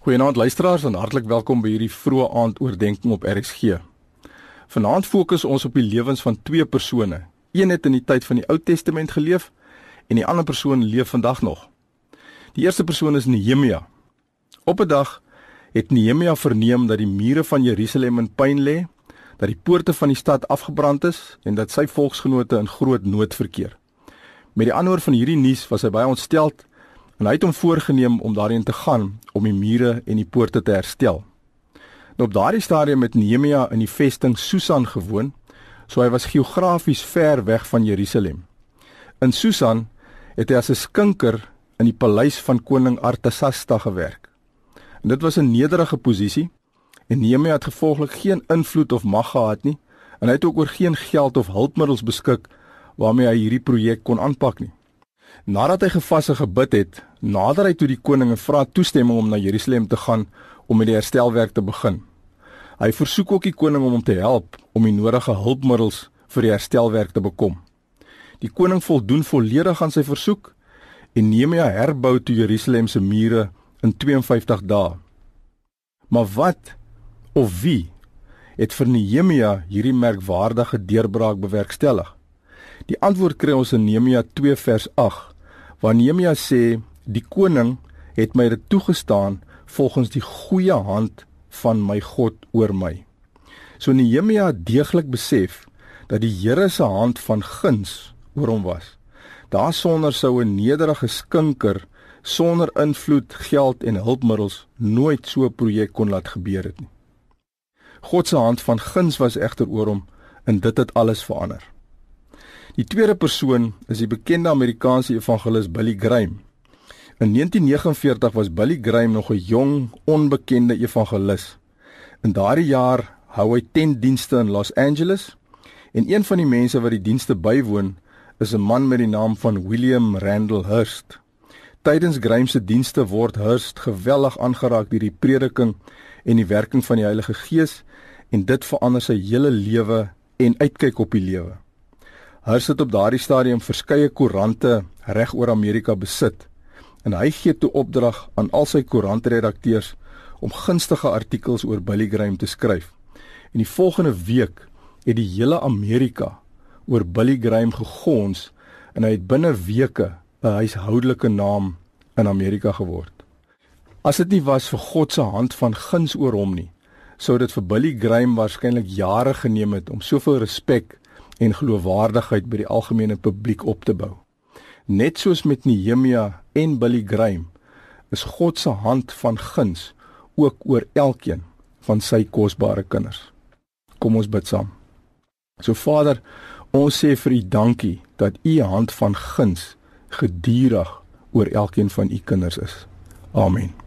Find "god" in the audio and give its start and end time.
92.02-92.34, 108.00-108.28, 164.78-165.12, 178.36-178.58